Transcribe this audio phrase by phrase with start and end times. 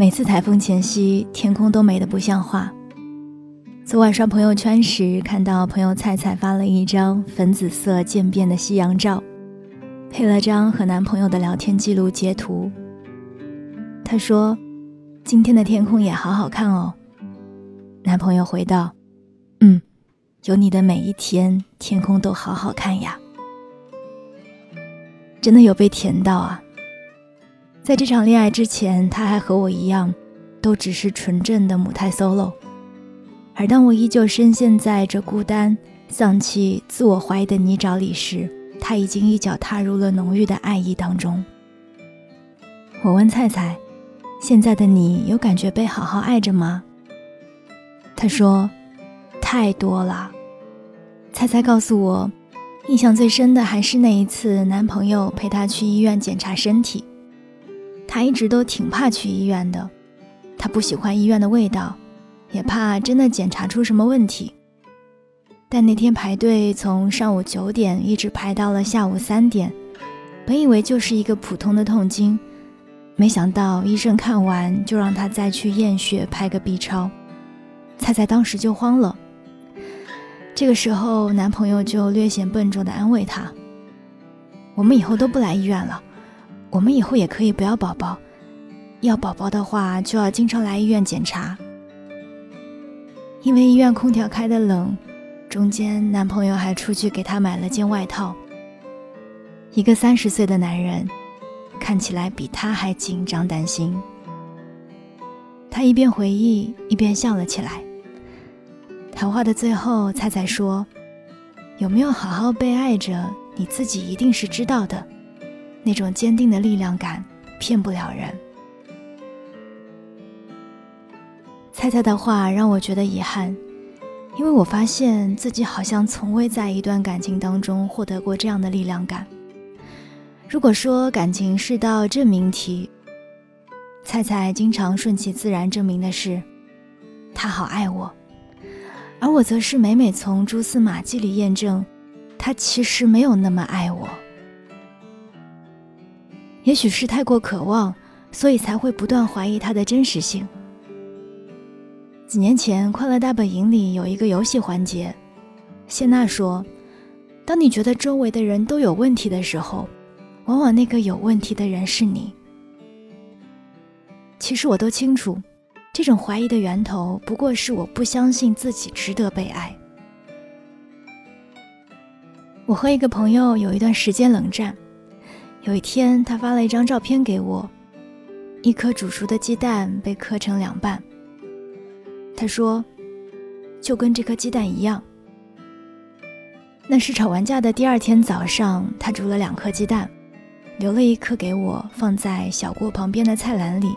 [0.00, 2.72] 每次台风前夕，天空都美得不像话。
[3.84, 9.22] 昨晚刷朋友圈时，看到朋友菜菜发了一张粉紫色渐变的夕阳照，
[10.08, 12.72] 配了张和男朋友的聊天记录截图。
[14.02, 14.56] 她说
[15.22, 16.94] ：“今天的天空也好好看哦。”
[18.02, 18.90] 男朋友回道
[19.60, 19.82] ：“嗯，
[20.44, 23.18] 有你的每一天，天空都好好看呀。”
[25.42, 26.62] 真的有被甜到啊！
[27.90, 30.14] 在这场恋爱之前，他还和我一样，
[30.62, 32.52] 都只是纯正的母胎 solo。
[33.52, 35.76] 而当我依旧深陷在这孤单、
[36.06, 38.48] 丧气、自我怀疑的泥沼里时，
[38.80, 41.44] 他已经一脚踏入了浓郁的爱意当中。
[43.02, 43.76] 我问菜菜
[44.40, 46.84] ：“现在的你有感觉被好好爱着吗？”
[48.14, 48.70] 他说
[49.42, 50.30] ：“太多了。”
[51.34, 52.30] 菜菜告诉我。
[52.86, 57.04] 印象最深的还是那一次，男朋友陪她去医院检查身体。
[58.12, 59.88] 她一直都挺怕去医院的，
[60.58, 61.94] 她不喜欢医院的味道，
[62.50, 64.52] 也怕真的检查出什么问题。
[65.68, 69.72] 但那天排队从上午九点一直排到了下午三点，
[70.44, 72.36] 本以为就是一个普通的痛经，
[73.14, 77.08] 没想到医生看完就让她再去验血拍个 B 超。
[77.96, 79.16] 菜菜当时就慌了。
[80.52, 83.52] 这个时候，男朋友就略显笨重地安慰她
[84.74, 86.02] ：“我们以后都不来医院了，
[86.70, 88.16] 我们以后也可以不要宝宝，
[89.00, 91.58] 要宝宝的话就要经常来医院检查。
[93.42, 94.96] 因为医院空调开得冷，
[95.48, 98.34] 中间男朋友还出去给她买了件外套。
[99.72, 101.08] 一个三十岁的男人，
[101.80, 103.96] 看起来比她还紧张担心。
[105.70, 107.82] 他一边回忆，一边笑了起来。”
[109.14, 110.86] 谈话的最后，菜菜说
[111.78, 113.28] ：“有没有好好被爱着？
[113.56, 115.06] 你自己一定是知道的。
[115.82, 117.24] 那种坚定的力量感，
[117.58, 118.32] 骗不了人。”
[121.72, 123.56] 菜菜的话让我觉得遗憾，
[124.36, 129.26] 因为我发现自己好像从未在一段感情当中获得过这样的力量感。
[130.48, 132.90] 如果说感情是道证明题，
[134.04, 136.42] 菜菜经常顺其自然证明的是，
[137.32, 138.12] 他好爱我。
[139.20, 141.84] 而我则是每每从蛛丝马迹里验证，
[142.36, 144.08] 他其实没有那么爱我。
[146.62, 147.94] 也许是太过渴望，
[148.32, 150.46] 所以才会不断怀疑它的真实性。
[152.26, 155.14] 几年前，《快乐大本营》里有一个游戏环节，
[155.86, 156.64] 谢娜说
[157.44, 159.88] ：“当你觉得周围的人都有问题的时候，
[160.44, 162.32] 往往那个有问题的人是你。”
[164.38, 165.36] 其实我都清楚。
[165.92, 169.76] 这种怀疑的源头，不过是我不相信自己值得被爱。
[172.64, 174.74] 我和一个朋友有一段时间冷战，
[175.62, 177.68] 有一天他发了一张照片给我，
[178.62, 181.02] 一颗煮熟的鸡蛋被磕成两半。
[182.34, 182.82] 他说
[183.80, 185.02] ：“就跟这颗鸡蛋一样。”
[186.88, 190.10] 那是吵完架的第二天早上，他煮了两颗鸡蛋，
[190.78, 193.94] 留了一颗给我，放在小锅旁边的菜篮里。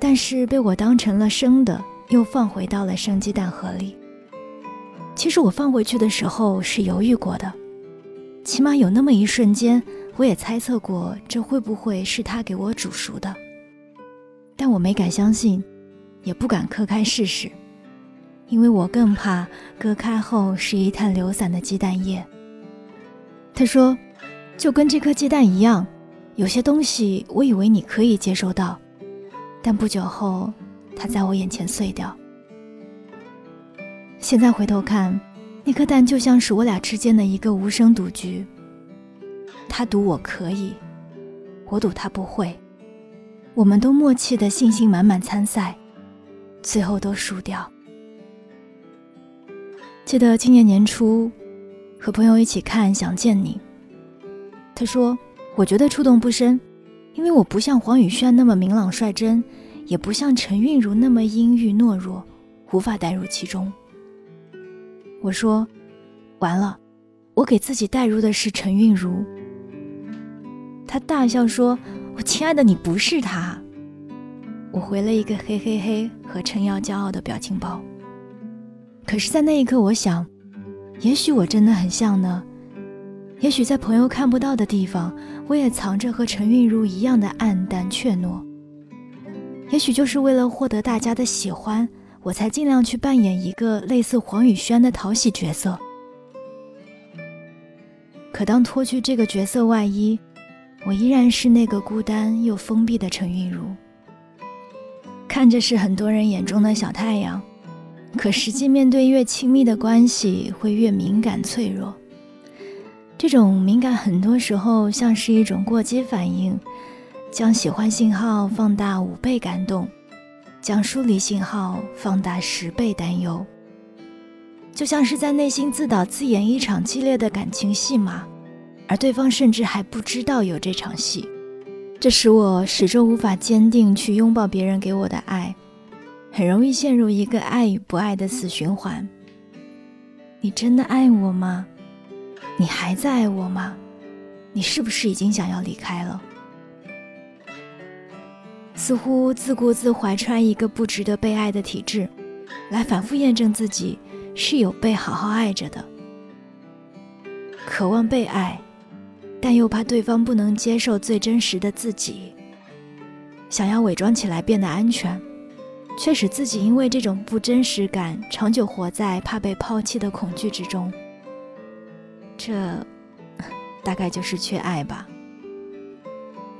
[0.00, 3.96] 但是被我当成了生的，又放回到了生鸡蛋盒里。
[5.14, 7.50] 其实我放回去的时候是犹豫过的，
[8.44, 9.82] 起码有那么一瞬间，
[10.16, 13.34] 我也猜测过这会不会是他给我煮熟的。
[14.56, 15.62] 但我没敢相信，
[16.22, 17.50] 也不敢磕开试试，
[18.48, 19.46] 因为我更怕
[19.78, 22.24] 割开后是一滩流散的鸡蛋液。
[23.54, 23.96] 他说
[24.56, 25.86] ：“就跟这颗鸡蛋一样，
[26.36, 28.78] 有些东西我以为你可以接受到。”
[29.62, 30.52] 但不久后，
[30.94, 32.16] 它在我眼前碎掉。
[34.18, 35.20] 现在回头看，
[35.64, 38.46] 那颗蛋就像是我俩之间的一个无声赌局。
[39.68, 40.72] 他赌我可以，
[41.66, 42.58] 我赌他不会。
[43.54, 45.76] 我们都默契的信心满满参赛，
[46.62, 47.70] 最后都输掉。
[50.04, 51.30] 记得今年年初，
[51.98, 53.60] 和朋友一起看《想见你》，
[54.74, 55.18] 他说
[55.56, 56.60] ：“我觉得触动不深。”
[57.14, 59.42] 因为我不像黄宇轩那么明朗率真，
[59.86, 62.22] 也不像陈韵如那么阴郁懦弱，
[62.72, 63.72] 无法带入其中。
[65.22, 65.66] 我说，
[66.40, 66.78] 完了，
[67.32, 69.24] 我给自己带入的是陈韵如。
[70.86, 71.78] 他大笑说
[72.16, 73.60] ：“我亲爱的，你不是他。”
[74.72, 77.80] 我回了一个嘿嘿嘿和撑腰骄傲的表情包。
[79.06, 80.26] 可是，在那一刻，我想，
[81.00, 82.42] 也许我真的很像呢。
[83.40, 85.14] 也许在朋友看不到的地方，
[85.46, 88.42] 我也藏着和陈韵如一样的暗淡怯懦。
[89.70, 91.88] 也许就是为了获得大家的喜欢，
[92.22, 95.78] 我才尽量去扮演一个类似黄宇轩的讨喜角色。
[98.32, 100.18] 可当脱去这个角色外衣，
[100.86, 103.64] 我依然是那个孤单又封闭的陈韵如。
[105.26, 107.42] 看着是很多人眼中的小太阳，
[108.16, 111.92] 可实际面对越亲密的关系，会越敏感脆弱。
[113.18, 116.58] 这种敏感很多时候像是一种过激反应，
[117.32, 119.86] 将喜欢信号放大五倍，感动；
[120.62, 123.44] 将疏离信号放大十倍，担忧。
[124.72, 128.26] 就像是在内心自导自演一场激烈的感情戏码，
[128.88, 131.28] 而对方甚至还不知道有这场戏，
[131.98, 135.54] 这使我始终无法坚定去拥抱别人给我的爱，
[136.32, 139.06] 很容易陷入一个爱与不爱的死循环。
[140.40, 141.66] 你真的爱我吗？
[142.58, 143.76] 你还在爱我吗？
[144.52, 146.22] 你是不是已经想要离开了？
[148.74, 152.08] 似乎自顾自怀揣一个不值得被爱的体质，
[152.70, 153.98] 来反复验证自己。
[154.38, 155.82] 是有被好好爱着的，
[157.66, 158.60] 渴望被爱，
[159.46, 162.32] 但又怕对方不能接受最真实的自己，
[163.48, 165.22] 想要伪装起来变得安全，
[165.96, 170.92] 却使自己因为这种不真实感，长久活在怕被抛弃的恐惧之中。
[172.36, 172.84] 这，
[173.84, 175.06] 大概就是缺爱吧。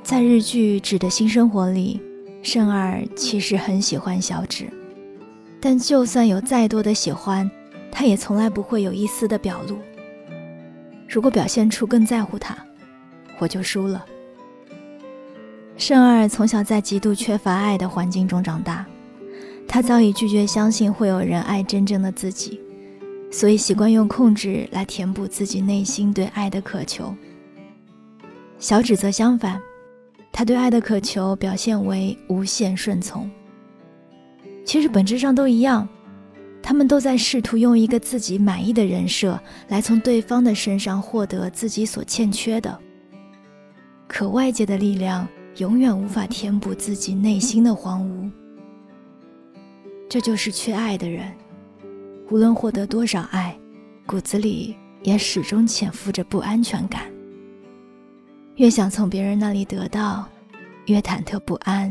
[0.05, 2.01] 在日剧《纸的新生活》里，
[2.41, 4.71] 胜二其实很喜欢小指，
[5.61, 7.51] 但就算有再多的喜欢。
[7.91, 9.77] 他也从来不会有一丝的表露。
[11.09, 12.57] 如果表现出更在乎他，
[13.39, 14.05] 我就输了。
[15.77, 18.87] 圣二从小在极度缺乏爱的环境中长大，
[19.69, 22.61] 他早已拒绝相信会有人爱真正的自己，
[23.31, 27.15] 所以习惯用控制来填补自己内心对爱的渴求。
[28.59, 29.61] 小指则相反，
[30.33, 33.31] 他对爱的渴求表现为无限顺从。
[34.65, 35.87] 其实本质上都一样。
[36.63, 39.39] 他们都在试图用一个自己满意的人设
[39.69, 42.77] 来从对方的身上获得自己所欠缺的，
[44.09, 45.27] 可外界的力量
[45.57, 48.31] 永远无法填补自己内心的荒芜。
[50.09, 51.33] 这就是缺爱的人，
[52.31, 53.59] 无论获得多少爱，
[54.07, 57.03] 骨子里也始终潜伏着不安全感。
[58.55, 60.27] 越想从别人那里得到，
[60.87, 61.91] 越忐忑不安，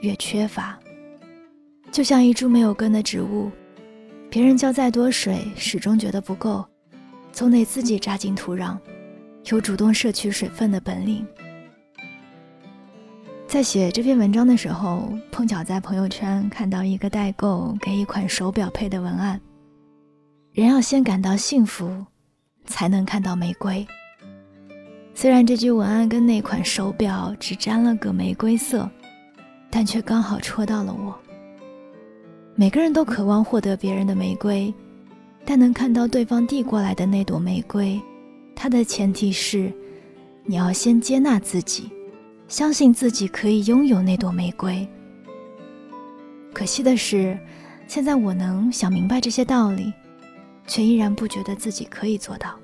[0.00, 0.78] 越缺乏，
[1.92, 3.50] 就像一株没有根的植物。
[4.30, 6.64] 别人浇再多水，始终觉得不够，
[7.30, 8.76] 总得自己扎进土壤，
[9.50, 11.24] 有主动摄取水分的本领。
[13.54, 19.40] 在写这篇文章的时候，碰巧在朋友圈看到一个代购给一款手表配的文案
[20.50, 22.04] ：“人要先感到幸福，
[22.66, 23.86] 才能看到玫瑰。”
[25.14, 28.90] 虽然这句文案跟那款手表只沾了个玫瑰色，
[29.70, 31.16] 但却刚好戳到了我。
[32.56, 34.74] 每个人都渴望获得别人的玫瑰，
[35.44, 38.02] 但能看到对方递过来的那朵玫瑰，
[38.56, 39.72] 它的前提是，
[40.42, 41.88] 你要先接纳自己，
[42.54, 44.86] 相信自己可以拥有那朵玫瑰。
[46.52, 47.36] 可惜的是，
[47.88, 49.92] 现在我能想明白这些道理，
[50.64, 52.54] 却依然不觉得自己可以做到。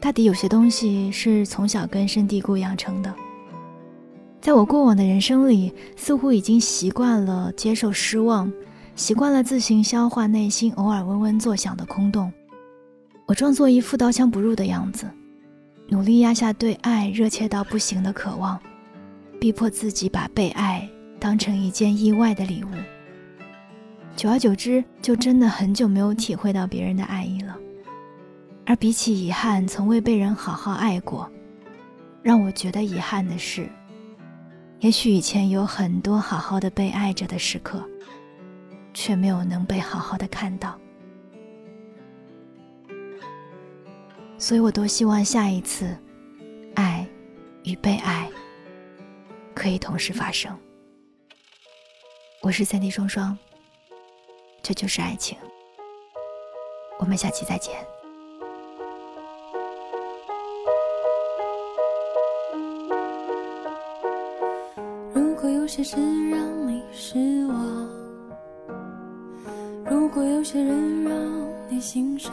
[0.00, 3.14] 大抵有些东西是从小根深蒂固养成的。
[4.40, 8.52] 在我过往的人生里，似乎已经习惯了接受失望，
[8.96, 12.32] 习惯了自行消化内心偶尔嗡嗡作响的空洞。
[13.26, 15.08] 我装作一副刀枪不入的样子，
[15.88, 18.58] 努力压下对爱热切到不行的渴望，
[19.40, 20.88] 逼迫自己把被爱
[21.20, 22.68] 当成一件意外的礼物。
[24.16, 27.56] 久而久之，就真的很久没有体会到别人的爱意了。
[28.64, 31.30] 而比起遗憾从未被人好好爱过，
[32.20, 33.68] 让我觉得遗憾的是。
[34.80, 37.80] 也许以前有很多好好的被爱着的时刻，
[38.92, 40.76] 却没有能被好好的看到，
[44.38, 45.96] 所以我多希望下一次，
[46.74, 47.06] 爱
[47.64, 48.30] 与被爱
[49.54, 50.56] 可以同时发生。
[52.42, 53.36] 我是三 D 双双，
[54.62, 55.36] 这就是爱情。
[56.98, 57.74] 我们下期再见。
[65.12, 65.96] 如果有些事
[66.30, 67.88] 让你失望，
[69.90, 71.12] 如果有些人让
[71.68, 72.32] 你心伤，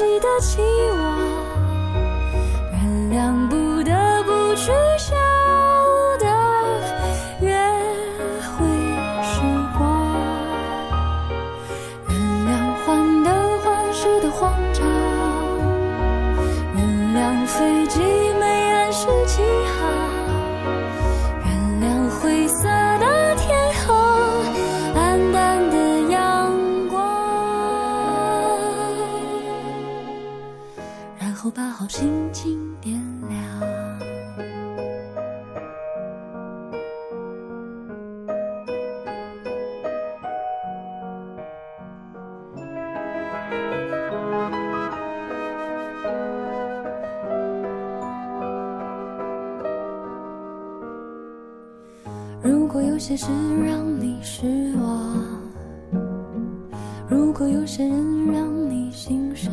[0.00, 1.09] 记得起我，
[32.00, 33.38] 轻轻点亮。
[52.42, 53.26] 如果有些事
[53.62, 55.22] 让你失望，
[57.10, 59.52] 如果有些人让你心伤，